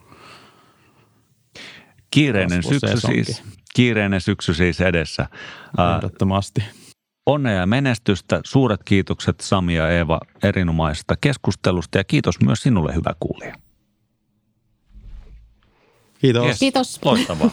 [2.13, 3.43] Kiireinen syksy siis,
[3.75, 5.27] kiireinen syksy siis edessä.
[5.97, 6.63] Ehdottomasti.
[7.27, 8.41] Onnea ja menestystä.
[8.45, 13.55] Suuret kiitokset Sami ja Eeva erinomaisesta keskustelusta ja kiitos myös sinulle hyvä kuulija.
[16.19, 16.47] Kiitos.
[16.47, 16.59] Yes.
[16.59, 17.01] Kiitos.
[17.05, 17.51] Loistavaa.